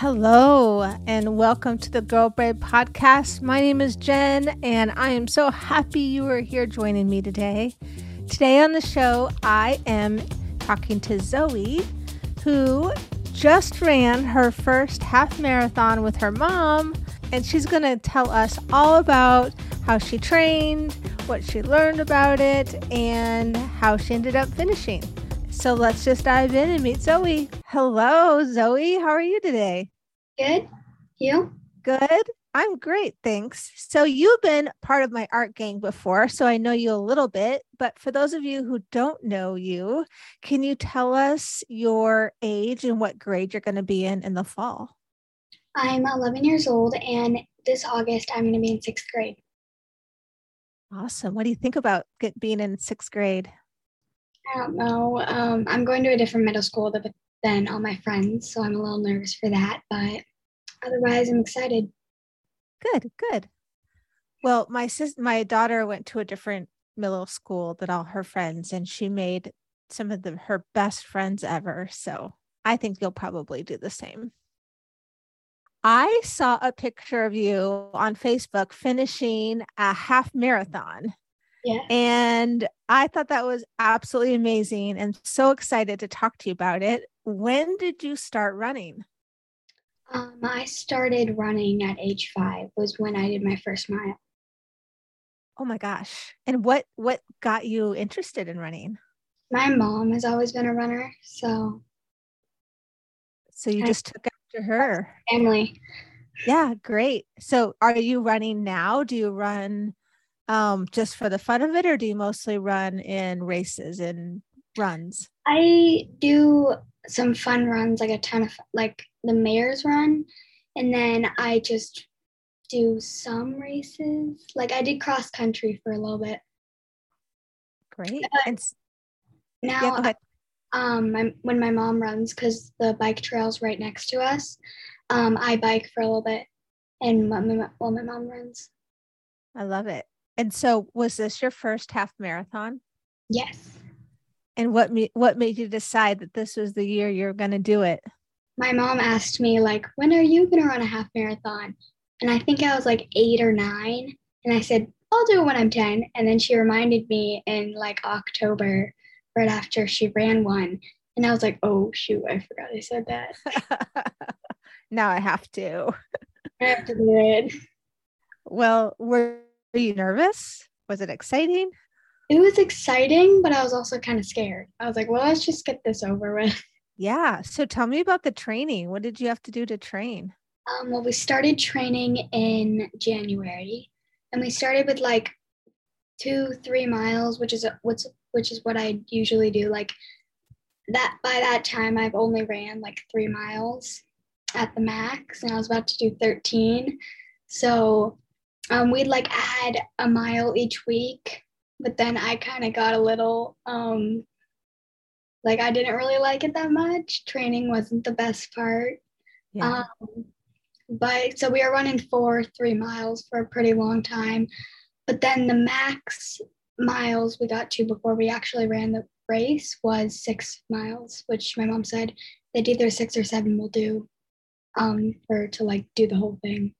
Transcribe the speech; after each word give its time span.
Hello, 0.00 0.82
and 1.06 1.38
welcome 1.38 1.78
to 1.78 1.90
the 1.90 2.02
Girl 2.02 2.28
Brave 2.28 2.56
podcast. 2.56 3.40
My 3.40 3.62
name 3.62 3.80
is 3.80 3.96
Jen, 3.96 4.54
and 4.62 4.92
I 4.94 5.08
am 5.08 5.26
so 5.26 5.50
happy 5.50 6.00
you 6.00 6.26
are 6.26 6.40
here 6.40 6.66
joining 6.66 7.08
me 7.08 7.22
today. 7.22 7.74
Today 8.28 8.60
on 8.62 8.72
the 8.72 8.82
show, 8.82 9.30
I 9.42 9.80
am 9.86 10.20
talking 10.58 11.00
to 11.00 11.18
Zoe, 11.18 11.80
who 12.44 12.92
just 13.32 13.80
ran 13.80 14.22
her 14.22 14.50
first 14.50 15.02
half 15.02 15.40
marathon 15.40 16.02
with 16.02 16.16
her 16.16 16.30
mom, 16.30 16.94
and 17.32 17.42
she's 17.46 17.64
going 17.64 17.84
to 17.84 17.96
tell 17.96 18.28
us 18.28 18.58
all 18.74 18.96
about 18.96 19.54
how 19.86 19.96
she 19.96 20.18
trained, 20.18 20.92
what 21.24 21.42
she 21.42 21.62
learned 21.62 22.00
about 22.00 22.38
it, 22.38 22.84
and 22.92 23.56
how 23.56 23.96
she 23.96 24.12
ended 24.12 24.36
up 24.36 24.50
finishing. 24.50 25.02
So 25.56 25.72
let's 25.72 26.04
just 26.04 26.24
dive 26.24 26.54
in 26.54 26.70
and 26.70 26.82
meet 26.82 27.00
Zoe. 27.00 27.48
Hello, 27.64 28.44
Zoe. 28.44 29.00
How 29.00 29.08
are 29.08 29.22
you 29.22 29.40
today? 29.40 29.90
Good. 30.38 30.68
You? 31.18 31.50
Good. 31.82 32.22
I'm 32.54 32.76
great, 32.76 33.14
thanks. 33.24 33.72
So 33.74 34.04
you've 34.04 34.40
been 34.42 34.70
part 34.82 35.02
of 35.02 35.10
my 35.10 35.26
art 35.32 35.54
gang 35.54 35.80
before, 35.80 36.28
so 36.28 36.46
I 36.46 36.58
know 36.58 36.72
you 36.72 36.92
a 36.92 36.96
little 36.96 37.26
bit. 37.26 37.62
But 37.78 37.98
for 37.98 38.12
those 38.12 38.34
of 38.34 38.44
you 38.44 38.64
who 38.64 38.80
don't 38.92 39.22
know 39.24 39.54
you, 39.54 40.04
can 40.42 40.62
you 40.62 40.74
tell 40.74 41.14
us 41.14 41.64
your 41.68 42.32
age 42.42 42.84
and 42.84 43.00
what 43.00 43.18
grade 43.18 43.54
you're 43.54 43.60
going 43.62 43.76
to 43.76 43.82
be 43.82 44.04
in 44.04 44.22
in 44.24 44.34
the 44.34 44.44
fall? 44.44 44.90
I'm 45.74 46.06
11 46.06 46.44
years 46.44 46.68
old, 46.68 46.94
and 46.94 47.38
this 47.64 47.84
August 47.84 48.30
I'm 48.32 48.42
going 48.42 48.54
to 48.54 48.60
be 48.60 48.72
in 48.72 48.82
sixth 48.82 49.06
grade. 49.12 49.36
Awesome. 50.94 51.34
What 51.34 51.44
do 51.44 51.50
you 51.50 51.56
think 51.56 51.76
about 51.76 52.04
get, 52.20 52.38
being 52.38 52.60
in 52.60 52.78
sixth 52.78 53.10
grade? 53.10 53.50
I 54.54 54.58
don't 54.58 54.76
know. 54.76 55.20
Um, 55.26 55.64
I'm 55.66 55.84
going 55.84 56.02
to 56.04 56.10
a 56.10 56.16
different 56.16 56.46
middle 56.46 56.62
school 56.62 56.92
than 57.42 57.68
all 57.68 57.80
my 57.80 57.96
friends, 57.96 58.52
so 58.52 58.62
I'm 58.62 58.74
a 58.74 58.82
little 58.82 58.98
nervous 58.98 59.34
for 59.34 59.50
that. 59.50 59.82
But 59.90 60.22
otherwise, 60.84 61.28
I'm 61.28 61.40
excited. 61.40 61.90
Good, 62.82 63.10
good. 63.30 63.48
Well, 64.42 64.66
my 64.70 64.86
sis, 64.86 65.16
my 65.18 65.42
daughter 65.42 65.86
went 65.86 66.06
to 66.06 66.20
a 66.20 66.24
different 66.24 66.68
middle 66.96 67.26
school 67.26 67.74
than 67.74 67.90
all 67.90 68.04
her 68.04 68.22
friends, 68.22 68.72
and 68.72 68.88
she 68.88 69.08
made 69.08 69.52
some 69.90 70.10
of 70.10 70.22
the 70.22 70.36
her 70.36 70.64
best 70.74 71.04
friends 71.04 71.44
ever. 71.44 71.88
So 71.90 72.34
I 72.64 72.76
think 72.76 72.98
you'll 73.00 73.12
probably 73.12 73.62
do 73.62 73.76
the 73.76 73.90
same. 73.90 74.32
I 75.82 76.20
saw 76.24 76.58
a 76.60 76.72
picture 76.72 77.24
of 77.24 77.34
you 77.34 77.90
on 77.94 78.16
Facebook 78.16 78.72
finishing 78.72 79.62
a 79.78 79.92
half 79.92 80.34
marathon. 80.34 81.14
Yeah. 81.66 81.80
And 81.90 82.68
I 82.88 83.08
thought 83.08 83.26
that 83.26 83.44
was 83.44 83.64
absolutely 83.80 84.34
amazing 84.34 84.96
and 84.98 85.18
so 85.24 85.50
excited 85.50 85.98
to 85.98 86.06
talk 86.06 86.38
to 86.38 86.48
you 86.48 86.52
about 86.52 86.80
it. 86.80 87.06
When 87.24 87.76
did 87.78 88.04
you 88.04 88.14
start 88.14 88.54
running? 88.54 89.04
Um, 90.12 90.38
I 90.44 90.64
started 90.66 91.36
running 91.36 91.82
at 91.82 91.98
age 91.98 92.30
five 92.32 92.68
was 92.76 92.94
when 93.00 93.16
I 93.16 93.30
did 93.30 93.42
my 93.42 93.56
first 93.56 93.90
mile. 93.90 94.20
Oh 95.58 95.64
my 95.64 95.76
gosh. 95.76 96.36
And 96.46 96.64
what 96.64 96.84
what 96.94 97.20
got 97.40 97.66
you 97.66 97.96
interested 97.96 98.46
in 98.46 98.60
running? 98.60 98.98
My 99.50 99.68
mom 99.68 100.12
has 100.12 100.24
always 100.24 100.52
been 100.52 100.66
a 100.66 100.74
runner, 100.74 101.12
so 101.22 101.82
so 103.50 103.70
you 103.70 103.82
I, 103.82 103.86
just 103.86 104.06
took 104.06 104.24
after 104.24 104.62
her. 104.62 105.12
Family. 105.28 105.80
Yeah, 106.46 106.74
great. 106.80 107.26
So 107.40 107.74
are 107.80 107.96
you 107.96 108.20
running 108.20 108.62
now? 108.62 109.02
Do 109.02 109.16
you 109.16 109.30
run 109.30 109.96
um 110.48 110.86
just 110.90 111.16
for 111.16 111.28
the 111.28 111.38
fun 111.38 111.62
of 111.62 111.74
it 111.74 111.86
or 111.86 111.96
do 111.96 112.06
you 112.06 112.14
mostly 112.14 112.58
run 112.58 112.98
in 112.98 113.42
races 113.42 114.00
and 114.00 114.42
runs? 114.78 115.28
I 115.46 116.08
do 116.18 116.74
some 117.08 117.34
fun 117.34 117.66
runs, 117.66 118.00
like 118.00 118.10
a 118.10 118.18
ton 118.18 118.42
of 118.42 118.52
like 118.72 119.02
the 119.24 119.34
mayor's 119.34 119.84
run, 119.84 120.24
and 120.74 120.92
then 120.92 121.30
I 121.38 121.60
just 121.60 122.06
do 122.68 123.00
some 123.00 123.54
races. 123.54 124.46
Like 124.54 124.72
I 124.72 124.82
did 124.82 125.00
cross 125.00 125.30
country 125.30 125.80
for 125.82 125.92
a 125.92 125.98
little 125.98 126.18
bit. 126.18 126.40
Great. 127.94 128.24
and 128.44 128.58
now, 129.62 130.00
yeah, 130.02 130.12
um, 130.72 131.12
my, 131.12 131.32
when 131.42 131.58
my 131.58 131.70
mom 131.70 132.00
runs, 132.00 132.34
because 132.34 132.72
the 132.78 132.94
bike 132.94 133.20
trail's 133.20 133.62
right 133.62 133.78
next 133.78 134.08
to 134.08 134.20
us, 134.20 134.58
um, 135.08 135.38
I 135.40 135.56
bike 135.56 135.90
for 135.94 136.02
a 136.02 136.06
little 136.06 136.22
bit, 136.22 136.42
and 137.00 137.30
while 137.30 137.40
my, 137.40 137.68
while 137.78 137.92
my 137.92 138.02
mom 138.02 138.28
runs. 138.28 138.70
I 139.54 139.64
love 139.64 139.86
it. 139.86 140.04
And 140.36 140.52
so, 140.52 140.88
was 140.92 141.16
this 141.16 141.40
your 141.40 141.50
first 141.50 141.92
half 141.92 142.12
marathon? 142.18 142.80
Yes. 143.30 143.78
And 144.56 144.72
what 144.72 144.90
me 144.90 145.10
what 145.14 145.38
made 145.38 145.58
you 145.58 145.68
decide 145.68 146.20
that 146.20 146.34
this 146.34 146.56
was 146.56 146.72
the 146.72 146.86
year 146.86 147.08
you're 147.08 147.32
going 147.32 147.50
to 147.50 147.58
do 147.58 147.82
it? 147.82 148.00
My 148.58 148.72
mom 148.72 149.00
asked 149.00 149.40
me 149.40 149.60
like, 149.60 149.86
"When 149.96 150.12
are 150.12 150.22
you 150.22 150.46
going 150.46 150.62
to 150.62 150.68
run 150.68 150.80
a 150.80 150.86
half 150.86 151.08
marathon?" 151.14 151.76
And 152.22 152.30
I 152.30 152.38
think 152.38 152.62
I 152.62 152.74
was 152.74 152.86
like 152.86 153.08
8 153.14 153.42
or 153.42 153.52
9, 153.52 154.16
and 154.44 154.54
I 154.54 154.60
said, 154.60 154.90
"I'll 155.12 155.26
do 155.26 155.40
it 155.40 155.44
when 155.44 155.56
I'm 155.56 155.70
10." 155.70 156.04
And 156.14 156.26
then 156.26 156.38
she 156.38 156.56
reminded 156.56 157.08
me 157.08 157.42
in 157.46 157.74
like 157.74 158.02
October 158.04 158.94
right 159.36 159.48
after 159.48 159.86
she 159.86 160.12
ran 160.14 160.44
one, 160.44 160.80
and 161.16 161.26
I 161.26 161.30
was 161.30 161.42
like, 161.42 161.58
"Oh 161.62 161.90
shoot, 161.92 162.24
I 162.28 162.40
forgot 162.40 162.74
I 162.74 162.80
said 162.80 163.04
that." 163.08 164.14
now 164.90 165.10
I 165.10 165.20
have 165.20 165.50
to. 165.52 165.94
I 166.60 166.64
have 166.64 166.86
to 166.86 166.94
do 166.94 167.10
it. 167.10 167.52
Well, 168.46 168.94
were 168.98 169.40
you 169.78 169.94
nervous? 169.94 170.68
Was 170.88 171.00
it 171.00 171.10
exciting? 171.10 171.70
it 172.28 172.40
was 172.40 172.58
exciting, 172.58 173.40
but 173.42 173.52
I 173.52 173.62
was 173.62 173.72
also 173.72 173.98
kind 173.98 174.18
of 174.18 174.26
scared. 174.26 174.66
I 174.80 174.86
was 174.86 174.96
like, 174.96 175.08
well, 175.08 175.22
let's 175.22 175.44
just 175.44 175.64
get 175.64 175.80
this 175.84 176.02
over 176.02 176.34
with. 176.34 176.62
Yeah. 176.98 177.42
So 177.42 177.66
tell 177.66 177.86
me 177.86 178.00
about 178.00 178.22
the 178.22 178.30
training. 178.30 178.88
What 178.88 179.02
did 179.02 179.20
you 179.20 179.28
have 179.28 179.42
to 179.42 179.50
do 179.50 179.66
to 179.66 179.76
train? 179.76 180.32
Um, 180.66 180.90
well, 180.90 181.04
we 181.04 181.12
started 181.12 181.58
training 181.58 182.16
in 182.32 182.90
January, 182.96 183.90
and 184.32 184.40
we 184.40 184.48
started 184.48 184.86
with 184.86 184.98
like 184.98 185.28
two, 186.18 186.54
three 186.64 186.86
miles, 186.86 187.38
which 187.38 187.52
is 187.52 187.66
what's 187.82 188.06
which 188.32 188.50
is 188.50 188.60
what 188.62 188.78
I 188.78 189.00
usually 189.10 189.50
do. 189.50 189.68
Like 189.68 189.92
that 190.88 191.18
by 191.22 191.38
that 191.40 191.66
time, 191.66 191.98
I've 191.98 192.14
only 192.14 192.44
ran 192.44 192.80
like 192.80 193.02
three 193.12 193.28
miles 193.28 194.02
at 194.54 194.74
the 194.74 194.80
max, 194.80 195.42
and 195.42 195.52
I 195.52 195.56
was 195.56 195.66
about 195.66 195.86
to 195.88 195.98
do 195.98 196.16
13. 196.18 196.98
So 197.46 198.16
um, 198.70 198.90
we'd 198.90 199.06
like 199.06 199.28
add 199.64 199.78
a 199.98 200.08
mile 200.08 200.54
each 200.56 200.86
week 200.86 201.42
but 201.80 201.96
then 201.96 202.16
I 202.16 202.36
kind 202.36 202.64
of 202.64 202.72
got 202.72 202.94
a 202.94 203.00
little 203.00 203.56
um 203.66 204.24
like 205.44 205.60
I 205.60 205.70
didn't 205.70 205.94
really 205.94 206.18
like 206.18 206.42
it 206.42 206.54
that 206.54 206.72
much. 206.72 207.24
Training 207.24 207.70
wasn't 207.70 208.04
the 208.04 208.12
best 208.12 208.52
part. 208.52 208.94
Yeah. 209.52 209.84
Um, 210.00 210.24
but 210.88 211.38
so 211.38 211.48
we 211.48 211.64
were 211.64 211.72
running 211.72 211.98
four 211.98 212.42
three 212.42 212.74
miles 212.74 213.26
for 213.30 213.40
a 213.40 213.48
pretty 213.48 213.72
long 213.72 214.02
time. 214.02 214.48
But 215.06 215.20
then 215.20 215.46
the 215.46 215.54
max 215.54 216.40
miles 216.78 217.38
we 217.40 217.46
got 217.46 217.70
to 217.72 217.84
before 217.84 218.16
we 218.16 218.28
actually 218.28 218.66
ran 218.66 218.92
the 218.92 219.04
race 219.28 219.78
was 219.82 220.22
six 220.22 220.62
miles, 220.68 221.22
which 221.26 221.56
my 221.56 221.64
mom 221.64 221.84
said 221.84 222.12
that 222.54 222.68
either 222.68 222.90
six 222.90 223.16
or 223.16 223.24
seven 223.24 223.56
will 223.56 223.68
do 223.68 224.08
um, 224.76 225.14
for 225.26 225.46
to 225.48 225.64
like 225.64 225.86
do 225.94 226.06
the 226.06 226.16
whole 226.16 226.38
thing. 226.42 226.74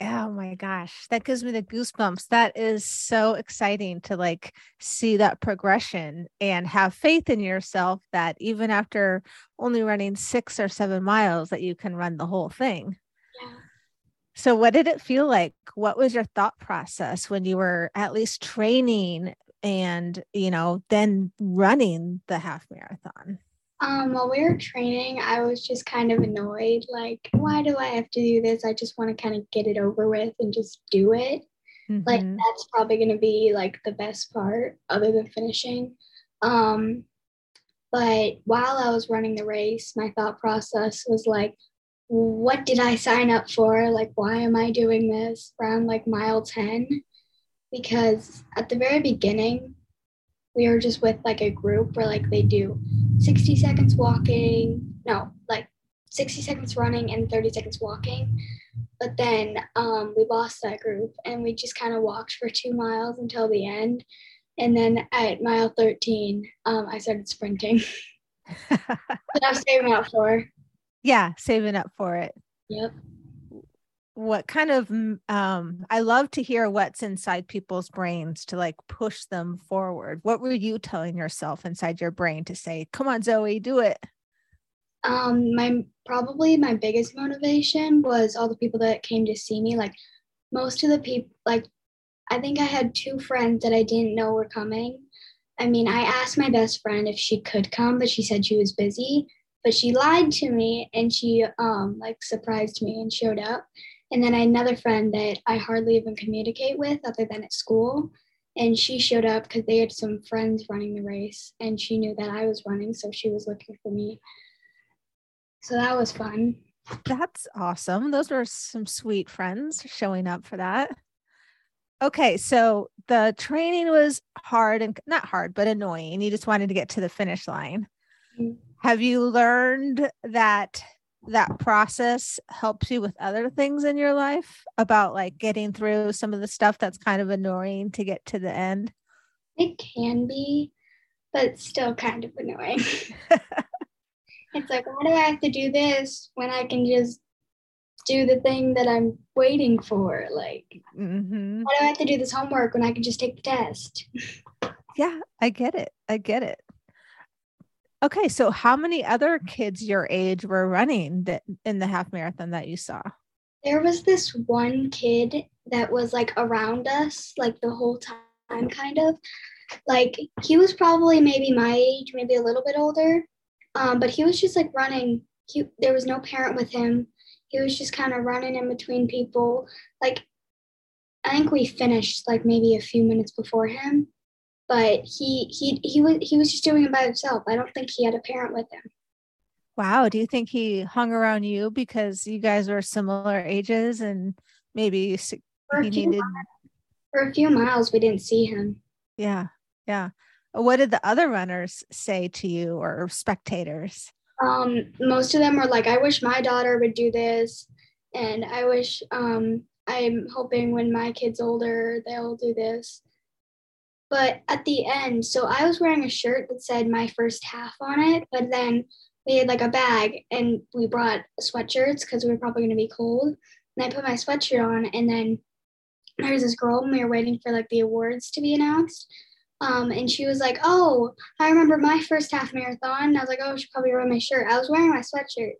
Oh 0.00 0.28
my 0.30 0.56
gosh, 0.56 1.06
that 1.10 1.22
gives 1.22 1.44
me 1.44 1.52
the 1.52 1.62
goosebumps. 1.62 2.28
That 2.28 2.56
is 2.56 2.84
so 2.84 3.34
exciting 3.34 4.00
to 4.02 4.16
like 4.16 4.54
see 4.80 5.18
that 5.18 5.40
progression 5.40 6.26
and 6.40 6.66
have 6.66 6.94
faith 6.94 7.30
in 7.30 7.38
yourself 7.38 8.02
that 8.12 8.36
even 8.40 8.70
after 8.70 9.22
only 9.58 9.82
running 9.82 10.16
6 10.16 10.58
or 10.58 10.68
7 10.68 11.02
miles 11.02 11.50
that 11.50 11.62
you 11.62 11.76
can 11.76 11.94
run 11.94 12.16
the 12.16 12.26
whole 12.26 12.48
thing. 12.48 12.96
Yeah. 13.40 13.56
So 14.34 14.56
what 14.56 14.72
did 14.72 14.88
it 14.88 15.00
feel 15.00 15.28
like? 15.28 15.54
What 15.76 15.96
was 15.96 16.12
your 16.12 16.24
thought 16.24 16.58
process 16.58 17.30
when 17.30 17.44
you 17.44 17.56
were 17.56 17.92
at 17.94 18.12
least 18.12 18.42
training 18.42 19.34
and, 19.62 20.22
you 20.32 20.50
know, 20.50 20.82
then 20.90 21.30
running 21.38 22.20
the 22.26 22.40
half 22.40 22.66
marathon? 22.68 23.38
Um, 23.80 24.12
while 24.12 24.30
we 24.30 24.42
were 24.42 24.56
training, 24.56 25.20
I 25.20 25.40
was 25.40 25.66
just 25.66 25.84
kind 25.84 26.12
of 26.12 26.20
annoyed. 26.20 26.84
Like, 26.88 27.28
why 27.32 27.62
do 27.62 27.76
I 27.76 27.86
have 27.86 28.08
to 28.10 28.20
do 28.20 28.40
this? 28.40 28.64
I 28.64 28.72
just 28.72 28.96
want 28.96 29.10
to 29.16 29.22
kind 29.22 29.34
of 29.34 29.50
get 29.50 29.66
it 29.66 29.78
over 29.78 30.08
with 30.08 30.34
and 30.38 30.52
just 30.52 30.80
do 30.90 31.12
it. 31.12 31.42
Mm-hmm. 31.90 32.02
Like, 32.06 32.20
that's 32.20 32.68
probably 32.72 32.96
going 32.96 33.10
to 33.10 33.18
be 33.18 33.52
like 33.54 33.78
the 33.84 33.92
best 33.92 34.32
part, 34.32 34.78
other 34.88 35.12
than 35.12 35.28
finishing. 35.28 35.96
Um, 36.40 37.04
but 37.90 38.38
while 38.44 38.76
I 38.76 38.90
was 38.90 39.10
running 39.10 39.36
the 39.36 39.44
race, 39.44 39.92
my 39.96 40.12
thought 40.16 40.40
process 40.40 41.04
was 41.06 41.26
like, 41.26 41.54
what 42.08 42.66
did 42.66 42.78
I 42.78 42.96
sign 42.96 43.30
up 43.30 43.50
for? 43.50 43.90
Like, 43.90 44.12
why 44.14 44.36
am 44.36 44.56
I 44.56 44.70
doing 44.70 45.10
this 45.10 45.52
around 45.60 45.86
like 45.86 46.06
mile 46.06 46.42
10? 46.42 47.02
Because 47.72 48.44
at 48.56 48.68
the 48.68 48.76
very 48.76 49.00
beginning, 49.00 49.74
we 50.54 50.68
were 50.68 50.78
just 50.78 51.02
with 51.02 51.18
like 51.24 51.40
a 51.40 51.50
group 51.50 51.96
where 51.96 52.06
like 52.06 52.28
they 52.30 52.42
do 52.42 52.78
60 53.18 53.56
seconds 53.56 53.94
walking, 53.94 54.94
no, 55.06 55.30
like 55.48 55.68
60 56.10 56.42
seconds 56.42 56.76
running 56.76 57.12
and 57.12 57.30
30 57.30 57.50
seconds 57.50 57.80
walking. 57.80 58.40
But 59.00 59.16
then 59.16 59.58
um, 59.76 60.14
we 60.16 60.26
lost 60.30 60.60
that 60.62 60.80
group 60.80 61.12
and 61.24 61.42
we 61.42 61.54
just 61.54 61.74
kind 61.74 61.94
of 61.94 62.02
walked 62.02 62.34
for 62.34 62.48
two 62.48 62.72
miles 62.72 63.18
until 63.18 63.48
the 63.48 63.66
end. 63.66 64.04
And 64.58 64.76
then 64.76 65.06
at 65.12 65.42
mile 65.42 65.72
13, 65.76 66.48
um, 66.66 66.86
I 66.90 66.98
started 66.98 67.28
sprinting. 67.28 67.82
I 68.70 68.98
was 69.42 69.62
saving 69.66 69.92
out 69.92 70.10
for. 70.10 70.44
Yeah, 71.02 71.32
saving 71.38 71.76
up 71.76 71.90
for 71.96 72.16
it. 72.16 72.34
Yep. 72.68 72.92
What 74.14 74.46
kind 74.46 74.70
of 74.70 74.90
um 75.28 75.84
I 75.90 76.00
love 76.00 76.30
to 76.32 76.42
hear 76.42 76.70
what's 76.70 77.02
inside 77.02 77.48
people's 77.48 77.90
brains 77.90 78.44
to 78.46 78.56
like 78.56 78.76
push 78.88 79.24
them 79.24 79.58
forward. 79.58 80.20
What 80.22 80.40
were 80.40 80.52
you 80.52 80.78
telling 80.78 81.16
yourself 81.16 81.66
inside 81.66 82.00
your 82.00 82.12
brain 82.12 82.44
to 82.44 82.54
say, 82.54 82.88
"Come 82.92 83.08
on, 83.08 83.22
Zoe, 83.22 83.58
do 83.58 83.80
it." 83.80 83.98
Um 85.02 85.54
my 85.54 85.84
probably 86.06 86.56
my 86.56 86.74
biggest 86.74 87.16
motivation 87.16 88.02
was 88.02 88.36
all 88.36 88.48
the 88.48 88.56
people 88.56 88.80
that 88.80 89.02
came 89.02 89.26
to 89.26 89.36
see 89.36 89.60
me 89.60 89.76
like 89.76 89.94
most 90.52 90.84
of 90.84 90.90
the 90.90 91.00
people 91.00 91.30
like 91.44 91.66
I 92.30 92.40
think 92.40 92.58
I 92.58 92.64
had 92.64 92.94
two 92.94 93.18
friends 93.18 93.62
that 93.62 93.74
I 93.74 93.82
didn't 93.82 94.14
know 94.14 94.32
were 94.32 94.48
coming. 94.48 95.00
I 95.58 95.66
mean, 95.66 95.86
I 95.88 96.00
asked 96.02 96.38
my 96.38 96.50
best 96.50 96.80
friend 96.80 97.06
if 97.06 97.16
she 97.18 97.40
could 97.40 97.70
come, 97.70 97.98
but 97.98 98.08
she 98.08 98.22
said 98.22 98.44
she 98.46 98.56
was 98.56 98.72
busy. 98.72 99.26
But 99.62 99.74
she 99.74 99.92
lied 99.92 100.30
to 100.32 100.50
me 100.50 100.90
and 100.94 101.12
she 101.12 101.44
um 101.58 101.98
like 101.98 102.22
surprised 102.22 102.82
me 102.82 103.00
and 103.00 103.12
showed 103.12 103.38
up. 103.38 103.66
And 104.14 104.22
then 104.22 104.32
I 104.32 104.38
had 104.38 104.48
another 104.48 104.76
friend 104.76 105.12
that 105.12 105.40
I 105.44 105.56
hardly 105.56 105.96
even 105.96 106.14
communicate 106.14 106.78
with 106.78 107.00
other 107.04 107.26
than 107.28 107.42
at 107.42 107.52
school. 107.52 108.12
And 108.56 108.78
she 108.78 109.00
showed 109.00 109.24
up 109.24 109.42
because 109.42 109.66
they 109.66 109.78
had 109.78 109.90
some 109.90 110.22
friends 110.22 110.66
running 110.70 110.94
the 110.94 111.02
race 111.02 111.52
and 111.58 111.80
she 111.80 111.98
knew 111.98 112.14
that 112.18 112.30
I 112.30 112.46
was 112.46 112.62
running, 112.64 112.94
so 112.94 113.10
she 113.10 113.28
was 113.28 113.48
looking 113.48 113.76
for 113.82 113.90
me. 113.90 114.20
So 115.64 115.74
that 115.74 115.96
was 115.96 116.12
fun. 116.12 116.54
That's 117.04 117.48
awesome. 117.56 118.12
Those 118.12 118.30
were 118.30 118.44
some 118.44 118.86
sweet 118.86 119.28
friends 119.28 119.82
showing 119.84 120.28
up 120.28 120.46
for 120.46 120.58
that. 120.58 120.96
Okay, 122.00 122.36
so 122.36 122.90
the 123.08 123.34
training 123.36 123.90
was 123.90 124.22
hard 124.38 124.80
and 124.80 124.96
not 125.08 125.24
hard, 125.24 125.54
but 125.54 125.66
annoying. 125.66 126.20
You 126.20 126.30
just 126.30 126.46
wanted 126.46 126.68
to 126.68 126.74
get 126.74 126.90
to 126.90 127.00
the 127.00 127.08
finish 127.08 127.48
line. 127.48 127.88
Mm-hmm. 128.38 128.60
Have 128.86 129.00
you 129.00 129.24
learned 129.24 130.08
that 130.22 130.84
that 131.28 131.58
process 131.58 132.38
helps 132.48 132.90
you 132.90 133.00
with 133.00 133.14
other 133.20 133.50
things 133.50 133.84
in 133.84 133.96
your 133.96 134.14
life 134.14 134.64
about 134.78 135.14
like 135.14 135.38
getting 135.38 135.72
through 135.72 136.12
some 136.12 136.34
of 136.34 136.40
the 136.40 136.48
stuff 136.48 136.78
that's 136.78 136.98
kind 136.98 137.22
of 137.22 137.30
annoying 137.30 137.90
to 137.92 138.04
get 138.04 138.24
to 138.26 138.38
the 138.38 138.52
end? 138.52 138.92
It 139.56 139.78
can 139.78 140.26
be, 140.26 140.72
but 141.32 141.44
it's 141.44 141.66
still 141.66 141.94
kind 141.94 142.24
of 142.24 142.32
annoying. 142.36 142.80
it's 144.54 144.70
like, 144.70 144.86
why 144.86 145.02
do 145.02 145.08
I 145.10 145.20
have 145.20 145.40
to 145.40 145.50
do 145.50 145.70
this 145.70 146.30
when 146.34 146.50
I 146.50 146.64
can 146.64 146.84
just 146.86 147.20
do 148.06 148.26
the 148.26 148.40
thing 148.40 148.74
that 148.74 148.88
I'm 148.88 149.18
waiting 149.34 149.80
for? 149.80 150.26
Like, 150.30 150.66
mm-hmm. 150.98 151.62
why 151.62 151.76
do 151.78 151.84
I 151.84 151.88
have 151.88 151.98
to 151.98 152.04
do 152.04 152.18
this 152.18 152.32
homework 152.32 152.74
when 152.74 152.84
I 152.84 152.92
can 152.92 153.02
just 153.02 153.20
take 153.20 153.36
the 153.36 153.42
test? 153.42 154.08
yeah, 154.96 155.20
I 155.40 155.50
get 155.50 155.74
it. 155.74 155.92
I 156.08 156.18
get 156.18 156.42
it. 156.42 156.60
Okay, 158.04 158.28
so 158.28 158.50
how 158.50 158.76
many 158.76 159.02
other 159.02 159.38
kids 159.38 159.82
your 159.82 160.06
age 160.10 160.44
were 160.44 160.68
running 160.68 161.24
that 161.24 161.42
in 161.64 161.78
the 161.78 161.86
half 161.86 162.12
marathon 162.12 162.50
that 162.50 162.68
you 162.68 162.76
saw? 162.76 163.00
There 163.64 163.80
was 163.80 164.02
this 164.02 164.34
one 164.46 164.90
kid 164.90 165.46
that 165.70 165.90
was 165.90 166.12
like 166.12 166.34
around 166.36 166.86
us 166.86 167.32
like 167.38 167.58
the 167.62 167.70
whole 167.70 167.98
time 167.98 168.68
kind 168.68 168.98
of. 168.98 169.16
Like 169.88 170.18
he 170.42 170.58
was 170.58 170.74
probably 170.74 171.18
maybe 171.18 171.50
my 171.50 171.74
age, 171.74 172.12
maybe 172.12 172.34
a 172.34 172.42
little 172.42 172.62
bit 172.66 172.76
older. 172.76 173.24
Um, 173.74 174.00
but 174.00 174.10
he 174.10 174.22
was 174.22 174.38
just 174.38 174.54
like 174.54 174.70
running. 174.74 175.22
He, 175.46 175.64
there 175.78 175.94
was 175.94 176.04
no 176.04 176.20
parent 176.20 176.56
with 176.56 176.70
him. 176.70 177.06
He 177.48 177.58
was 177.58 177.78
just 177.78 177.94
kind 177.94 178.12
of 178.12 178.24
running 178.24 178.56
in 178.56 178.68
between 178.68 179.08
people. 179.08 179.66
Like, 180.02 180.26
I 181.24 181.30
think 181.30 181.50
we 181.50 181.64
finished 181.64 182.28
like 182.28 182.44
maybe 182.44 182.76
a 182.76 182.82
few 182.82 183.02
minutes 183.02 183.32
before 183.32 183.66
him, 183.66 184.08
but 184.68 185.00
he 185.04 185.46
he 185.50 185.80
he 185.82 186.00
was 186.00 186.18
he 186.20 186.38
was 186.38 186.50
just 186.50 186.64
doing 186.64 186.84
it 186.84 186.92
by 186.92 187.02
himself. 187.02 187.42
I 187.48 187.56
don't 187.56 187.72
think 187.74 187.90
he 187.90 188.04
had 188.04 188.14
a 188.14 188.20
parent 188.20 188.54
with 188.54 188.66
him. 188.72 188.82
Wow. 189.76 190.08
Do 190.08 190.18
you 190.18 190.26
think 190.26 190.48
he 190.48 190.82
hung 190.82 191.12
around 191.12 191.42
you 191.44 191.70
because 191.70 192.26
you 192.26 192.38
guys 192.38 192.68
were 192.68 192.82
similar 192.82 193.40
ages 193.40 194.00
and 194.00 194.38
maybe 194.74 195.16
for 195.16 195.82
he 195.82 195.90
needed 195.90 196.20
miles, 196.20 196.46
for 197.10 197.28
a 197.28 197.34
few 197.34 197.50
miles 197.50 197.92
we 197.92 197.98
didn't 197.98 198.22
see 198.22 198.44
him. 198.44 198.80
Yeah. 199.16 199.48
Yeah 199.86 200.10
what 200.54 200.76
did 200.76 200.90
the 200.90 201.04
other 201.06 201.28
runners 201.28 201.82
say 201.90 202.28
to 202.28 202.48
you 202.48 202.76
or 202.76 203.08
spectators? 203.08 204.12
Um, 204.42 204.92
most 205.00 205.34
of 205.34 205.40
them 205.40 205.56
were 205.56 205.66
like, 205.66 205.86
I 205.86 205.98
wish 205.98 206.22
my 206.22 206.40
daughter 206.40 206.78
would 206.78 206.94
do 206.94 207.10
this. 207.10 207.66
And 208.14 208.44
I 208.44 208.64
wish, 208.64 209.02
um, 209.10 209.64
I'm 209.86 210.28
hoping 210.34 210.72
when 210.72 210.92
my 210.92 211.12
kid's 211.12 211.40
older, 211.40 212.02
they'll 212.06 212.36
do 212.36 212.54
this. 212.54 213.02
But 214.14 214.42
at 214.46 214.64
the 214.64 214.86
end, 214.86 215.26
so 215.26 215.48
I 215.48 215.66
was 215.66 215.80
wearing 215.80 216.04
a 216.04 216.08
shirt 216.08 216.46
that 216.48 216.62
said 216.62 216.88
my 216.88 217.08
first 217.16 217.44
half 217.44 217.74
on 217.80 217.98
it, 217.98 218.22
but 218.30 218.48
then 218.48 218.84
we 219.26 219.38
had 219.38 219.48
like 219.48 219.60
a 219.60 219.68
bag 219.68 220.24
and 220.30 220.60
we 220.72 220.86
brought 220.86 221.22
sweatshirts 221.42 222.02
because 222.02 222.24
we 222.24 222.30
were 222.30 222.38
probably 222.38 222.62
going 222.62 222.70
to 222.70 222.76
be 222.76 222.92
cold. 222.96 223.34
And 223.76 223.84
I 223.84 223.92
put 223.92 224.04
my 224.04 224.12
sweatshirt 224.12 224.64
on, 224.64 224.86
and 224.86 225.10
then 225.10 225.40
there 226.18 226.32
was 226.32 226.44
this 226.44 226.54
girl, 226.54 226.84
and 226.84 226.92
we 226.92 227.02
were 227.02 227.10
waiting 227.10 227.40
for 227.42 227.50
like 227.50 227.68
the 227.70 227.80
awards 227.80 228.30
to 228.30 228.40
be 228.40 228.54
announced. 228.54 229.12
Um, 229.60 229.90
and 229.90 230.08
she 230.08 230.26
was 230.26 230.38
like, 230.38 230.60
"Oh, 230.62 231.14
I 231.40 231.48
remember 231.48 231.76
my 231.76 232.00
first 232.00 232.30
half 232.30 232.54
marathon." 232.54 233.08
And 233.08 233.18
I 233.18 233.20
was 233.20 233.28
like, 233.28 233.40
"Oh, 233.42 233.56
she 233.56 233.66
probably 233.72 233.90
ruined 233.90 234.12
my 234.12 234.20
shirt." 234.20 234.46
I 234.48 234.60
was 234.60 234.70
wearing 234.70 234.90
my 234.90 235.02
sweatshirt. 235.02 235.54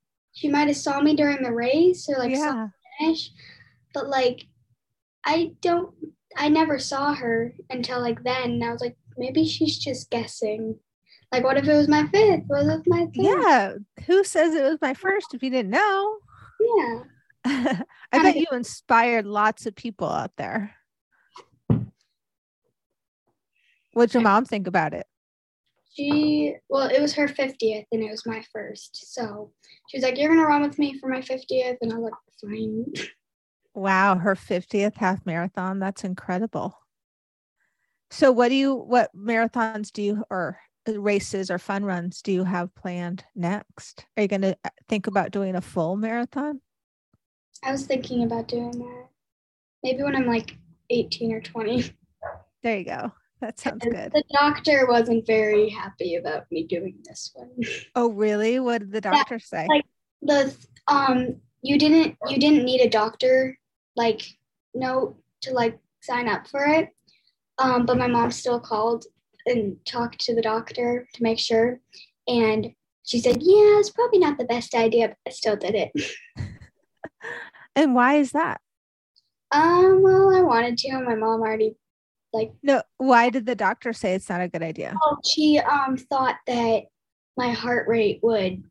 she 0.32 0.48
might 0.48 0.68
have 0.68 0.76
saw 0.78 1.02
me 1.02 1.14
during 1.14 1.42
the 1.42 1.52
race 1.52 2.08
or 2.08 2.16
like 2.16 2.30
yeah. 2.30 2.68
finish, 2.98 3.30
but 3.92 4.08
like, 4.08 4.46
I 5.26 5.52
don't. 5.60 5.92
I 6.36 6.48
never 6.48 6.78
saw 6.78 7.14
her 7.14 7.54
until 7.70 8.00
like 8.00 8.22
then. 8.22 8.52
And 8.52 8.64
I 8.64 8.72
was 8.72 8.80
like, 8.80 8.96
maybe 9.16 9.46
she's 9.46 9.78
just 9.78 10.10
guessing. 10.10 10.76
Like, 11.30 11.44
what 11.44 11.56
if 11.56 11.66
it 11.66 11.74
was 11.74 11.88
my 11.88 12.06
fifth? 12.08 12.44
What 12.46 12.66
if 12.66 12.86
my 12.86 13.06
fifth? 13.06 13.24
Yeah. 13.24 13.74
Who 14.06 14.22
says 14.24 14.54
it 14.54 14.62
was 14.62 14.78
my 14.82 14.94
first 14.94 15.34
if 15.34 15.42
you 15.42 15.50
didn't 15.50 15.70
know? 15.70 16.18
Yeah. 16.60 17.02
I 18.12 18.22
bet 18.22 18.36
you 18.36 18.46
inspired 18.52 19.26
lots 19.26 19.66
of 19.66 19.74
people 19.74 20.08
out 20.08 20.32
there. 20.36 20.74
What'd 23.94 24.14
your 24.14 24.22
mom 24.22 24.44
think 24.44 24.66
about 24.66 24.94
it? 24.94 25.06
She, 25.94 26.54
well, 26.70 26.88
it 26.88 27.00
was 27.00 27.14
her 27.14 27.28
50th 27.28 27.84
and 27.92 28.02
it 28.02 28.10
was 28.10 28.24
my 28.24 28.42
first. 28.52 29.12
So 29.14 29.52
she 29.88 29.98
was 29.98 30.04
like, 30.04 30.18
You're 30.18 30.28
going 30.28 30.40
to 30.40 30.46
run 30.46 30.62
with 30.62 30.78
me 30.78 30.98
for 30.98 31.08
my 31.08 31.20
50th. 31.20 31.76
And 31.82 31.92
I 31.92 31.96
was 31.96 32.10
like, 32.10 32.14
Fine. 32.40 32.86
Wow. 33.74 34.16
Her 34.16 34.34
50th 34.34 34.96
half 34.96 35.24
marathon. 35.24 35.78
That's 35.78 36.04
incredible. 36.04 36.78
So, 38.10 38.30
what 38.30 38.48
do 38.48 38.54
you, 38.54 38.74
what 38.74 39.10
marathons 39.16 39.90
do 39.90 40.02
you, 40.02 40.24
or 40.28 40.58
races 40.86 41.50
or 41.50 41.58
fun 41.58 41.84
runs 41.84 42.22
do 42.22 42.32
you 42.32 42.44
have 42.44 42.74
planned 42.74 43.24
next? 43.34 44.04
Are 44.16 44.22
you 44.22 44.28
going 44.28 44.42
to 44.42 44.56
uh, 44.64 44.70
think 44.88 45.06
about 45.06 45.30
doing 45.30 45.54
a 45.54 45.60
full 45.60 45.96
marathon? 45.96 46.60
I 47.62 47.72
was 47.72 47.86
thinking 47.86 48.24
about 48.24 48.48
doing 48.48 48.72
that. 48.72 49.06
Maybe 49.82 50.02
when 50.02 50.16
I'm 50.16 50.26
like 50.26 50.56
18 50.90 51.32
or 51.32 51.40
20. 51.40 51.96
There 52.62 52.78
you 52.78 52.84
go. 52.84 53.12
That 53.40 53.58
sounds 53.58 53.82
good. 53.82 54.12
The 54.12 54.22
doctor 54.32 54.86
wasn't 54.88 55.26
very 55.26 55.68
happy 55.68 56.14
about 56.14 56.44
me 56.52 56.64
doing 56.64 56.98
this 57.04 57.32
one. 57.34 57.50
Oh, 57.94 58.10
really? 58.12 58.60
What 58.60 58.78
did 58.78 58.92
the 58.92 59.00
doctor 59.00 59.34
yeah, 59.34 59.40
say? 59.44 59.66
Like 59.68 59.84
the 60.22 60.54
um, 60.86 61.36
you 61.62 61.78
didn't 61.78 62.16
you 62.28 62.38
didn't 62.38 62.64
need 62.64 62.80
a 62.80 62.88
doctor 62.88 63.58
like 63.96 64.22
note 64.74 65.16
to 65.42 65.52
like 65.52 65.78
sign 66.00 66.28
up 66.28 66.46
for 66.48 66.64
it. 66.64 66.90
Um, 67.58 67.86
but 67.86 67.98
my 67.98 68.06
mom 68.06 68.30
still 68.30 68.60
called 68.60 69.04
and 69.46 69.76
talked 69.84 70.20
to 70.20 70.34
the 70.34 70.42
doctor 70.42 71.08
to 71.14 71.22
make 71.22 71.38
sure, 71.38 71.80
and 72.26 72.72
she 73.04 73.18
said, 73.18 73.38
"Yeah, 73.40 73.78
it's 73.78 73.90
probably 73.90 74.18
not 74.18 74.38
the 74.38 74.44
best 74.44 74.74
idea, 74.74 75.08
but 75.08 75.16
I 75.26 75.30
still 75.30 75.56
did 75.56 75.74
it." 75.74 75.92
and 77.76 77.94
why 77.94 78.14
is 78.14 78.32
that? 78.32 78.60
Um, 79.50 80.02
well, 80.02 80.34
I 80.34 80.40
wanted 80.40 80.78
to. 80.78 80.88
and 80.90 81.04
My 81.04 81.14
mom 81.14 81.40
already 81.40 81.76
like 82.32 82.52
no 82.62 82.82
why 82.98 83.30
did 83.30 83.46
the 83.46 83.54
doctor 83.54 83.92
say 83.92 84.14
it's 84.14 84.28
not 84.28 84.40
a 84.40 84.48
good 84.48 84.62
idea 84.62 84.94
oh 85.02 85.16
she 85.24 85.58
um 85.58 85.96
thought 85.96 86.36
that 86.46 86.84
my 87.36 87.50
heart 87.50 87.88
rate 87.88 88.20
would 88.22 88.62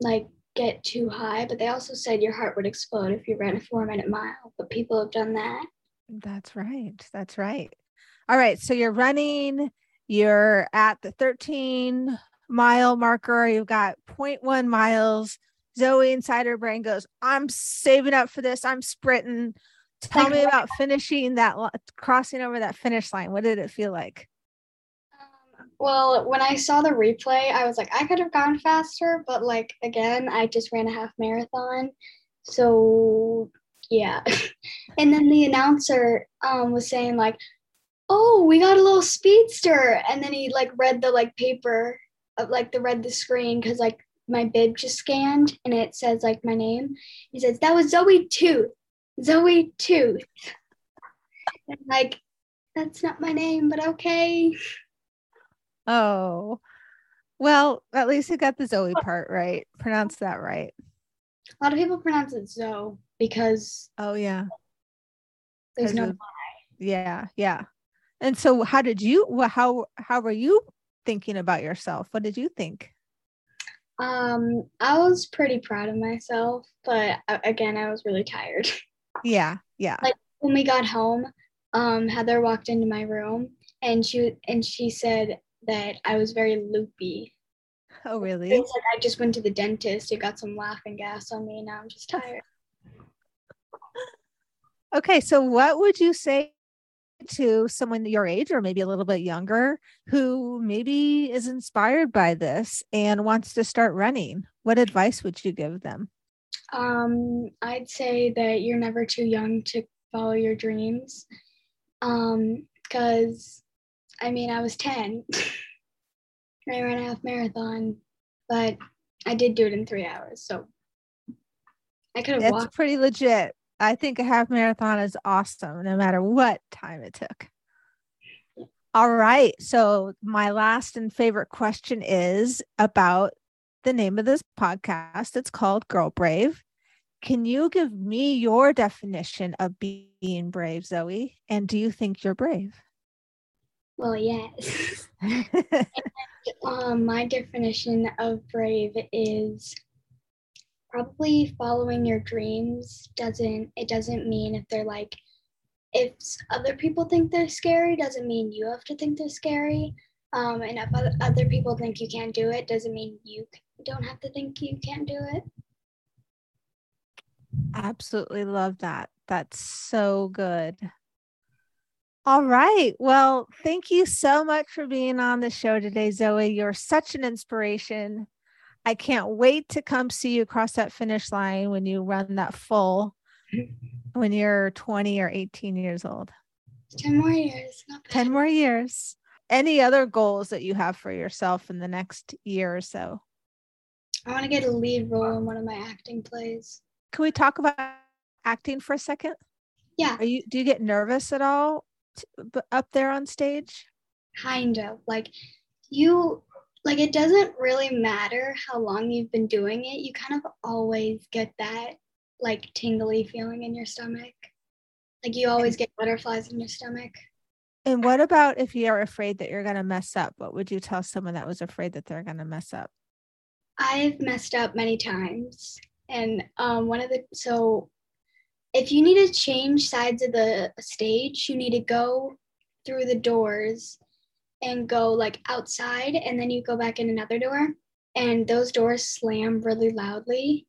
like 0.00 0.26
get 0.54 0.82
too 0.82 1.08
high 1.08 1.46
but 1.46 1.58
they 1.58 1.68
also 1.68 1.94
said 1.94 2.22
your 2.22 2.32
heart 2.32 2.56
would 2.56 2.66
explode 2.66 3.12
if 3.12 3.26
you 3.26 3.36
ran 3.36 3.56
a 3.56 3.60
four 3.60 3.86
minute 3.86 4.08
mile 4.08 4.52
but 4.58 4.70
people 4.70 5.00
have 5.00 5.10
done 5.10 5.32
that 5.34 5.64
that's 6.08 6.54
right 6.54 7.06
that's 7.12 7.38
right 7.38 7.72
all 8.28 8.36
right 8.36 8.58
so 8.58 8.74
you're 8.74 8.92
running 8.92 9.70
you're 10.08 10.68
at 10.72 11.00
the 11.02 11.12
13 11.12 12.18
mile 12.48 12.96
marker 12.96 13.46
you've 13.46 13.66
got 13.66 13.96
0.1 14.08 14.66
miles 14.66 15.38
zoe 15.78 16.12
inside 16.12 16.44
her 16.44 16.58
brain 16.58 16.82
goes 16.82 17.06
i'm 17.22 17.48
saving 17.48 18.12
up 18.12 18.28
for 18.28 18.42
this 18.42 18.64
i'm 18.64 18.82
sprinting 18.82 19.54
Tell 20.02 20.24
like, 20.24 20.32
me 20.32 20.42
about 20.42 20.68
finishing 20.76 21.36
that, 21.36 21.56
crossing 21.96 22.42
over 22.42 22.58
that 22.58 22.76
finish 22.76 23.12
line. 23.12 23.30
What 23.30 23.44
did 23.44 23.58
it 23.58 23.70
feel 23.70 23.92
like? 23.92 24.28
Well, 25.82 26.30
when 26.30 26.40
I 26.40 26.54
saw 26.54 26.80
the 26.80 26.90
replay, 26.90 27.50
I 27.50 27.66
was 27.66 27.76
like, 27.76 27.92
I 27.92 28.06
could 28.06 28.20
have 28.20 28.30
gone 28.30 28.60
faster, 28.60 29.24
but 29.26 29.42
like, 29.42 29.74
again, 29.82 30.28
I 30.28 30.46
just 30.46 30.70
ran 30.70 30.86
a 30.86 30.92
half 30.92 31.10
marathon. 31.18 31.90
So, 32.44 33.50
yeah. 33.90 34.20
and 34.98 35.12
then 35.12 35.28
the 35.28 35.44
announcer 35.44 36.28
um, 36.46 36.70
was 36.70 36.88
saying, 36.88 37.16
like, 37.16 37.36
oh, 38.08 38.44
we 38.46 38.60
got 38.60 38.76
a 38.76 38.80
little 38.80 39.02
speedster. 39.02 40.00
And 40.08 40.22
then 40.22 40.32
he 40.32 40.52
like 40.54 40.70
read 40.76 41.02
the 41.02 41.10
like 41.10 41.34
paper 41.34 41.98
of 42.38 42.48
like 42.48 42.70
the 42.70 42.80
read 42.80 43.02
the 43.02 43.10
screen 43.10 43.60
because 43.60 43.80
like 43.80 43.98
my 44.28 44.44
bib 44.44 44.76
just 44.76 44.94
scanned 44.94 45.58
and 45.64 45.74
it 45.74 45.96
says 45.96 46.22
like 46.22 46.44
my 46.44 46.54
name. 46.54 46.94
He 47.32 47.40
says, 47.40 47.58
That 47.58 47.74
was 47.74 47.90
Zoe 47.90 48.28
Tooth. 48.28 48.70
Zoe 49.20 49.72
Tooth. 49.78 50.22
And 51.66 51.78
like, 51.88 52.20
that's 52.76 53.02
not 53.02 53.20
my 53.20 53.32
name, 53.32 53.68
but 53.68 53.84
okay. 53.84 54.54
Oh, 55.86 56.60
well, 57.38 57.82
at 57.92 58.08
least 58.08 58.30
you 58.30 58.36
got 58.36 58.56
the 58.56 58.66
Zoe 58.66 58.94
part 58.94 59.28
right. 59.30 59.66
Pronounce 59.78 60.16
that 60.16 60.40
right. 60.40 60.72
A 61.60 61.64
lot 61.64 61.72
of 61.72 61.78
people 61.78 61.98
pronounce 61.98 62.32
it 62.34 62.48
Zoe 62.48 62.96
because 63.18 63.90
Oh, 63.98 64.14
yeah. 64.14 64.44
there's 65.76 65.92
no 65.94 66.10
of- 66.10 66.18
Yeah, 66.78 67.26
yeah. 67.36 67.62
And 68.20 68.38
so, 68.38 68.62
how 68.62 68.82
did 68.82 69.02
you? 69.02 69.26
wha- 69.28 69.48
How 69.48 69.86
how 69.96 70.20
were 70.20 70.30
you 70.30 70.60
thinking 71.04 71.36
about 71.36 71.62
yourself? 71.64 72.06
What 72.12 72.22
did 72.22 72.36
you 72.36 72.48
think? 72.48 72.90
Um, 73.98 74.64
I 74.80 74.98
was 74.98 75.26
pretty 75.26 75.58
proud 75.58 75.88
of 75.88 75.96
myself, 75.96 76.66
but 76.84 77.18
again, 77.28 77.76
I 77.76 77.90
was 77.90 78.04
really 78.04 78.24
tired. 78.24 78.68
Yeah, 79.24 79.58
yeah. 79.76 79.98
Like- 80.02 80.14
when 80.38 80.54
we 80.54 80.64
got 80.64 80.86
home, 80.86 81.26
um, 81.74 82.08
Heather 82.08 82.40
walked 82.40 82.68
into 82.70 82.86
my 82.86 83.02
room 83.02 83.50
and 83.82 84.04
she 84.04 84.32
and 84.48 84.64
she 84.64 84.88
said 84.88 85.38
that 85.66 85.96
I 86.04 86.16
was 86.16 86.32
very 86.32 86.62
loopy. 86.70 87.34
Oh, 88.04 88.18
really? 88.18 88.50
like 88.50 88.66
I 88.96 88.98
just 89.00 89.20
went 89.20 89.34
to 89.34 89.40
the 89.40 89.50
dentist. 89.50 90.12
It 90.12 90.18
got 90.18 90.38
some 90.38 90.56
laughing 90.56 90.96
gas 90.96 91.30
on 91.30 91.46
me. 91.46 91.62
Now 91.62 91.80
I'm 91.82 91.88
just 91.88 92.08
tired. 92.08 92.42
Okay, 94.94 95.20
so 95.20 95.40
what 95.40 95.78
would 95.78 95.98
you 95.98 96.12
say 96.12 96.52
to 97.30 97.66
someone 97.66 98.04
your 98.04 98.26
age 98.26 98.50
or 98.50 98.60
maybe 98.60 98.82
a 98.82 98.86
little 98.86 99.06
bit 99.06 99.22
younger 99.22 99.80
who 100.08 100.60
maybe 100.62 101.32
is 101.32 101.48
inspired 101.48 102.12
by 102.12 102.34
this 102.34 102.82
and 102.92 103.24
wants 103.24 103.54
to 103.54 103.64
start 103.64 103.94
running? 103.94 104.44
What 104.64 104.78
advice 104.78 105.24
would 105.24 105.42
you 105.42 105.52
give 105.52 105.80
them? 105.80 106.10
Um, 106.74 107.48
I'd 107.62 107.88
say 107.88 108.34
that 108.36 108.60
you're 108.60 108.76
never 108.76 109.06
too 109.06 109.24
young 109.24 109.62
to 109.68 109.82
follow 110.12 110.32
your 110.32 110.54
dreams. 110.54 111.24
Um, 112.02 112.66
because 112.82 113.62
I 114.20 114.30
mean, 114.30 114.50
I 114.50 114.60
was 114.60 114.76
10. 114.76 115.24
I 116.70 116.80
ran 116.82 116.98
a 116.98 117.04
half 117.04 117.24
marathon, 117.24 117.96
but 118.48 118.76
I 119.26 119.34
did 119.34 119.54
do 119.54 119.66
it 119.66 119.72
in 119.72 119.86
three 119.86 120.06
hours. 120.06 120.42
So 120.42 120.66
I 122.16 122.22
could 122.22 122.34
have 122.34 122.42
That's 122.42 122.52
walked. 122.52 122.74
pretty 122.74 122.96
legit. 122.98 123.54
I 123.80 123.94
think 123.94 124.18
a 124.18 124.24
half 124.24 124.48
marathon 124.48 125.00
is 125.00 125.16
awesome 125.24 125.82
no 125.82 125.96
matter 125.96 126.22
what 126.22 126.60
time 126.70 127.02
it 127.02 127.14
took. 127.14 127.48
All 128.94 129.10
right. 129.10 129.54
So, 129.58 130.12
my 130.22 130.50
last 130.50 130.96
and 130.98 131.12
favorite 131.12 131.48
question 131.48 132.02
is 132.02 132.62
about 132.78 133.32
the 133.84 133.92
name 133.92 134.18
of 134.18 134.26
this 134.26 134.42
podcast. 134.60 135.34
It's 135.34 135.50
called 135.50 135.88
Girl 135.88 136.10
Brave. 136.10 136.62
Can 137.22 137.44
you 137.44 137.70
give 137.70 137.92
me 137.92 138.34
your 138.34 138.72
definition 138.72 139.54
of 139.58 139.78
being 139.78 140.50
brave, 140.50 140.84
Zoe? 140.84 141.38
And 141.48 141.66
do 141.66 141.78
you 141.78 141.90
think 141.90 142.22
you're 142.22 142.34
brave? 142.34 142.74
Well, 144.02 144.16
yes. 144.16 145.08
and, 145.20 145.86
um, 146.64 147.06
my 147.06 147.24
definition 147.24 148.10
of 148.18 148.40
brave 148.48 148.96
is 149.12 149.76
probably 150.90 151.54
following 151.56 152.04
your 152.04 152.18
dreams 152.18 153.08
doesn't 153.16 153.70
it 153.76 153.88
doesn't 153.88 154.28
mean 154.28 154.56
if 154.56 154.64
they're 154.68 154.84
like 154.84 155.14
if 155.92 156.12
other 156.50 156.74
people 156.74 157.04
think 157.04 157.30
they're 157.30 157.48
scary 157.48 157.94
doesn't 157.96 158.26
mean 158.26 158.52
you 158.52 158.68
have 158.68 158.82
to 158.84 158.96
think 158.96 159.16
they're 159.16 159.28
scary 159.28 159.94
um, 160.32 160.62
and 160.62 160.78
if 160.78 160.88
other- 160.92 161.16
other 161.20 161.46
people 161.46 161.76
think 161.78 162.00
you 162.00 162.08
can't 162.08 162.34
do 162.34 162.50
it 162.50 162.66
doesn't 162.66 162.92
mean 162.92 163.18
you 163.22 163.46
don't 163.86 164.04
have 164.04 164.20
to 164.20 164.30
think 164.32 164.60
you 164.60 164.78
can't 164.84 165.06
do 165.06 165.18
it 165.32 165.44
Absolutely 167.74 168.44
love 168.44 168.78
that. 168.78 169.10
That's 169.28 169.60
so 169.60 170.28
good. 170.28 170.76
All 172.24 172.44
right. 172.44 172.94
Well, 173.00 173.48
thank 173.64 173.90
you 173.90 174.06
so 174.06 174.44
much 174.44 174.66
for 174.68 174.86
being 174.86 175.18
on 175.18 175.40
the 175.40 175.50
show 175.50 175.80
today, 175.80 176.12
Zoe. 176.12 176.46
You're 176.52 176.72
such 176.72 177.16
an 177.16 177.24
inspiration. 177.24 178.28
I 178.84 178.94
can't 178.94 179.28
wait 179.28 179.68
to 179.70 179.82
come 179.82 180.08
see 180.08 180.36
you 180.36 180.42
across 180.42 180.72
that 180.72 180.92
finish 180.92 181.32
line 181.32 181.70
when 181.70 181.84
you 181.84 182.02
run 182.02 182.36
that 182.36 182.54
full 182.54 183.16
when 184.12 184.32
you're 184.32 184.70
20 184.72 185.20
or 185.20 185.30
18 185.30 185.76
years 185.76 186.04
old. 186.04 186.30
10 186.98 187.18
more 187.18 187.30
years 187.30 187.84
not 187.88 188.04
bad. 188.04 188.10
10 188.12 188.30
more 188.30 188.46
years. 188.46 189.16
Any 189.50 189.80
other 189.80 190.06
goals 190.06 190.50
that 190.50 190.62
you 190.62 190.74
have 190.74 190.96
for 190.96 191.10
yourself 191.12 191.70
in 191.70 191.78
the 191.78 191.88
next 191.88 192.34
year 192.44 192.76
or 192.76 192.80
so? 192.80 193.20
i 194.24 194.30
want 194.30 194.44
to 194.44 194.48
get 194.48 194.62
a 194.62 194.70
lead 194.70 195.10
role 195.10 195.36
in 195.36 195.44
one 195.44 195.56
of 195.56 195.64
my 195.64 195.74
acting 195.74 196.22
plays 196.22 196.80
Can 197.10 197.24
we 197.24 197.32
talk 197.32 197.58
about 197.58 197.74
acting 198.44 198.78
for 198.78 198.92
a 198.92 198.98
second? 198.98 199.34
yeah 199.98 200.16
Are 200.18 200.24
you 200.24 200.42
do 200.48 200.58
you 200.58 200.64
get 200.64 200.80
nervous 200.80 201.32
at 201.32 201.42
all 201.42 201.84
up 202.70 202.88
there 202.92 203.10
on 203.10 203.26
stage? 203.26 203.86
kind 204.42 204.78
of 204.78 204.98
like 205.06 205.28
you 205.90 206.42
like 206.86 206.98
it 206.98 207.12
doesn't 207.12 207.52
really 207.58 207.90
matter 207.90 208.54
how 208.66 208.78
long 208.78 209.10
you've 209.10 209.30
been 209.30 209.46
doing 209.46 209.84
it 209.84 210.00
you 210.00 210.10
kind 210.14 210.42
of 210.42 210.50
always 210.64 211.28
get 211.30 211.52
that 211.58 211.90
like 212.40 212.70
tingly 212.74 213.24
feeling 213.24 213.62
in 213.62 213.74
your 213.74 213.84
stomach 213.84 214.32
like 215.22 215.36
you 215.36 215.48
always 215.50 215.76
get 215.76 215.90
butterflies 215.98 216.50
in 216.50 216.58
your 216.58 216.68
stomach 216.68 217.12
And 217.84 218.02
what 218.02 218.20
about 218.22 218.58
if 218.58 218.74
you're 218.74 219.00
afraid 219.00 219.36
that 219.38 219.50
you're 219.50 219.64
going 219.64 219.74
to 219.74 219.82
mess 219.82 220.16
up? 220.16 220.34
What 220.38 220.54
would 220.54 220.70
you 220.70 220.80
tell 220.80 221.02
someone 221.02 221.34
that 221.34 221.46
was 221.46 221.60
afraid 221.60 221.92
that 221.92 222.06
they're 222.06 222.22
going 222.22 222.38
to 222.38 222.44
mess 222.44 222.72
up? 222.72 222.90
i've 223.78 224.20
messed 224.20 224.54
up 224.54 224.74
many 224.74 224.96
times 224.96 225.78
and 226.08 226.42
um 226.58 226.86
one 226.86 227.00
of 227.00 227.10
the 227.10 227.22
so 227.34 227.88
if 228.74 228.90
you 228.90 229.02
need 229.02 229.26
to 229.26 229.32
change 229.32 229.88
sides 229.88 230.22
of 230.22 230.32
the 230.32 230.72
stage 230.80 231.48
you 231.48 231.56
need 231.56 231.70
to 231.70 231.80
go 231.80 232.34
through 232.84 233.04
the 233.04 233.14
doors 233.14 233.98
and 234.62 234.88
go 234.88 235.12
like 235.12 235.40
outside 235.48 236.14
and 236.14 236.38
then 236.38 236.50
you 236.50 236.62
go 236.62 236.76
back 236.76 236.98
in 236.98 237.10
another 237.10 237.38
door 237.38 237.68
and 238.14 238.46
those 238.46 238.72
doors 238.72 239.04
slam 239.04 239.60
really 239.62 239.90
loudly. 239.90 240.66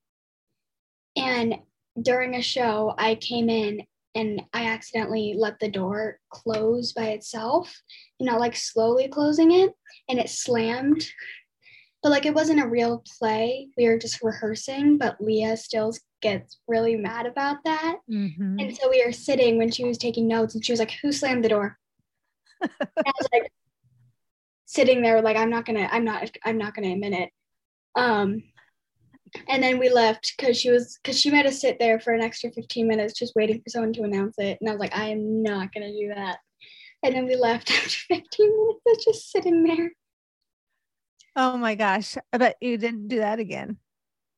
And 1.16 1.56
during 2.02 2.36
a 2.36 2.42
show 2.42 2.96
i 2.98 3.14
came 3.14 3.50
in 3.50 3.84
and 4.16 4.42
i 4.52 4.66
accidentally 4.66 5.36
let 5.38 5.60
the 5.60 5.70
door 5.70 6.20
close 6.32 6.92
by 6.92 7.10
itself 7.10 7.72
and 8.20 8.26
not 8.26 8.40
like 8.40 8.56
slowly 8.56 9.08
closing 9.08 9.52
it 9.52 9.74
and 10.10 10.20
it 10.20 10.30
slammed. 10.30 11.08
But 12.02 12.10
like 12.10 12.26
it 12.26 12.34
wasn't 12.34 12.64
a 12.64 12.68
real 12.68 13.04
play. 13.18 13.70
We 13.78 13.88
were 13.88 13.98
just 13.98 14.24
rehearsing 14.24 14.98
but 14.98 15.22
leah 15.22 15.56
still 15.56 15.94
gets 16.24 16.58
really 16.68 16.96
mad 16.96 17.25
about 17.27 17.58
that 17.65 17.98
Mm-hmm. 18.10 18.60
and 18.60 18.75
so 18.77 18.89
we 18.89 19.03
were 19.06 19.12
sitting 19.12 19.58
when 19.58 19.72
she 19.72 19.84
was 19.86 19.98
taking 19.98 20.27
notes, 20.27 20.56
and 20.56 20.63
she 20.65 20.74
was 20.74 20.80
like, 20.80 20.94
"Who 21.01 21.12
slammed 21.12 21.44
the 21.44 21.50
door?" 21.50 21.77
And 22.62 23.08
I 23.08 23.12
was 23.20 23.27
like, 23.34 23.51
sitting 24.65 25.01
there, 25.01 25.22
like, 25.22 25.38
"I'm 25.38 25.50
not 25.50 25.65
gonna, 25.65 25.88
I'm 25.92 26.03
not, 26.03 26.30
I'm 26.46 26.58
not 26.58 26.74
gonna 26.75 26.94
admit 26.94 27.13
it." 27.13 27.30
Um, 27.96 28.44
and 29.48 29.62
then 29.63 29.80
we 29.80 29.89
left 29.89 30.34
because 30.38 30.60
she 30.60 30.70
was, 30.70 31.00
because 31.01 31.20
she 31.20 31.32
made 31.32 31.46
us 31.46 31.62
sit 31.62 31.77
there 31.80 32.00
for 32.00 32.13
an 32.13 32.22
extra 32.22 32.51
15 32.51 32.88
minutes, 32.88 33.18
just 33.18 33.36
waiting 33.36 33.62
for 33.62 33.70
someone 33.70 33.94
to 33.94 34.03
announce 34.03 34.36
it. 34.38 34.58
And 34.60 34.70
I 34.70 34.74
was 34.74 34.80
like, 34.80 34.96
"I 34.96 35.10
am 35.10 35.44
not 35.44 35.74
gonna 35.74 35.92
do 35.92 36.10
that." 36.15 36.38
And 37.03 37.15
then 37.15 37.25
we 37.25 37.36
left 37.36 37.72
after 37.77 38.15
15 38.15 38.50
minutes, 38.58 38.82
of 38.88 39.13
just 39.13 39.32
sitting 39.32 39.63
there. 39.63 39.92
Oh 41.36 41.58
my 41.58 41.75
gosh. 41.75 42.18
I 42.32 42.38
bet 42.38 42.58
you 42.62 42.77
didn't 42.77 43.08
do 43.08 43.18
that 43.20 43.39
again. 43.39 43.77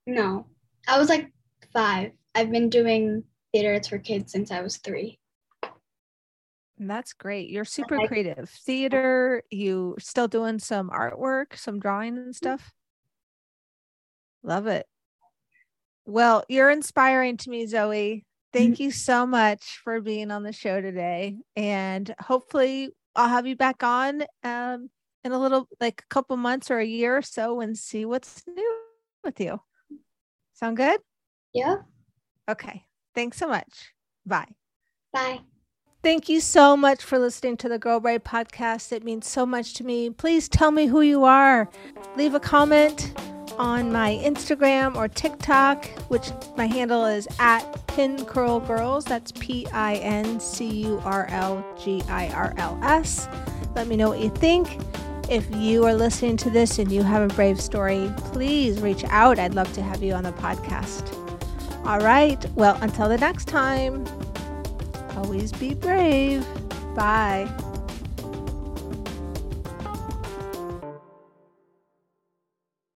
No, 0.08 0.48
I 0.88 0.98
was 1.00 1.10
like 1.10 1.32
five. 1.76 2.12
I've 2.34 2.52
been 2.52 2.70
doing 2.70 3.24
theater. 3.54 3.74
It's 3.74 3.90
for 3.90 4.00
kids 4.00 4.32
since 4.32 4.50
I 4.50 4.62
was 4.62 4.78
three. 4.78 5.20
That's 6.78 7.14
great. 7.14 7.50
You're 7.50 7.66
super 7.66 7.98
like- 7.98 8.08
creative. 8.08 8.50
Theater, 8.50 9.44
you 9.52 9.96
still 10.00 10.28
doing 10.28 10.60
some 10.60 10.90
artwork, 10.90 11.56
some 11.56 11.80
drawing 11.80 12.18
and 12.18 12.36
stuff? 12.36 12.74
Love 14.44 14.68
it. 14.68 14.86
Well, 16.06 16.44
you're 16.50 16.70
inspiring 16.70 17.38
to 17.38 17.50
me, 17.50 17.66
Zoe. 17.66 18.26
Thank 18.54 18.80
you 18.80 18.92
so 18.92 19.26
much 19.26 19.82
for 19.84 20.00
being 20.00 20.32
on 20.32 20.44
the 20.44 20.54
show 20.54 20.80
today. 20.80 21.38
And 21.58 22.14
hopefully 22.20 22.92
I'll 23.16 23.28
have 23.28 23.48
you 23.48 23.56
back 23.56 23.84
on 23.84 24.24
um 24.44 24.90
in 25.24 25.32
a 25.32 25.40
little 25.40 25.68
like 25.82 26.02
a 26.02 26.14
couple 26.14 26.38
months 26.38 26.70
or 26.72 26.78
a 26.78 26.86
year 26.86 27.18
or 27.18 27.22
so 27.22 27.60
and 27.60 27.78
see 27.78 28.06
what's 28.06 28.44
new 28.48 28.82
with 29.24 29.40
you. 29.42 29.60
Sound 30.54 30.78
good? 30.78 31.00
Yeah. 31.56 31.78
Okay. 32.50 32.84
Thanks 33.16 33.38
so 33.38 33.48
much. 33.48 33.94
Bye. 34.26 34.50
Bye. 35.14 35.40
Thank 36.04 36.28
you 36.30 36.42
so 36.42 36.76
much 36.78 37.02
for 37.02 37.18
listening 37.18 37.56
to 37.58 37.70
the 37.70 37.80
Girl 37.80 38.00
Brave 38.00 38.24
podcast. 38.26 38.92
It 38.92 39.04
means 39.04 39.26
so 39.26 39.46
much 39.46 39.74
to 39.76 39.84
me. 39.84 40.10
Please 40.10 40.50
tell 40.50 40.70
me 40.70 40.86
who 40.86 41.02
you 41.02 41.24
are. 41.24 41.70
Leave 42.18 42.36
a 42.36 42.40
comment 42.40 43.14
on 43.58 43.92
my 43.92 44.22
Instagram 44.22 44.98
or 44.98 45.08
TikTok, 45.08 45.88
which 46.10 46.30
my 46.58 46.68
handle 46.68 47.06
is 47.06 47.26
at 47.40 47.64
Pin 47.88 48.24
Curl 48.26 48.60
Girls. 48.60 49.06
That's 49.06 49.32
P 49.32 49.66
I 49.72 49.96
N 49.96 50.42
C 50.42 50.70
U 50.84 51.02
R 51.06 51.26
L 51.30 51.66
G 51.82 52.04
I 52.10 52.28
R 52.30 52.54
L 52.58 52.78
S. 52.84 53.30
Let 53.76 53.88
me 53.88 53.96
know 53.96 54.10
what 54.10 54.20
you 54.20 54.30
think. 54.30 54.78
If 55.30 55.48
you 55.56 55.86
are 55.86 55.96
listening 55.96 56.38
to 56.38 56.50
this 56.52 56.78
and 56.78 56.92
you 56.92 57.02
have 57.02 57.32
a 57.32 57.34
brave 57.34 57.60
story, 57.60 58.14
please 58.18 58.80
reach 58.82 59.06
out. 59.06 59.40
I'd 59.40 59.56
love 59.56 59.72
to 59.74 59.82
have 59.82 60.04
you 60.04 60.14
on 60.14 60.24
the 60.24 60.34
podcast. 60.34 61.25
All 61.86 62.00
right. 62.00 62.44
Well, 62.56 62.78
until 62.82 63.08
the 63.08 63.18
next 63.18 63.48
time, 63.48 64.06
always 65.16 65.52
be 65.52 65.76
brave. 65.76 66.46
Bye. 66.96 67.48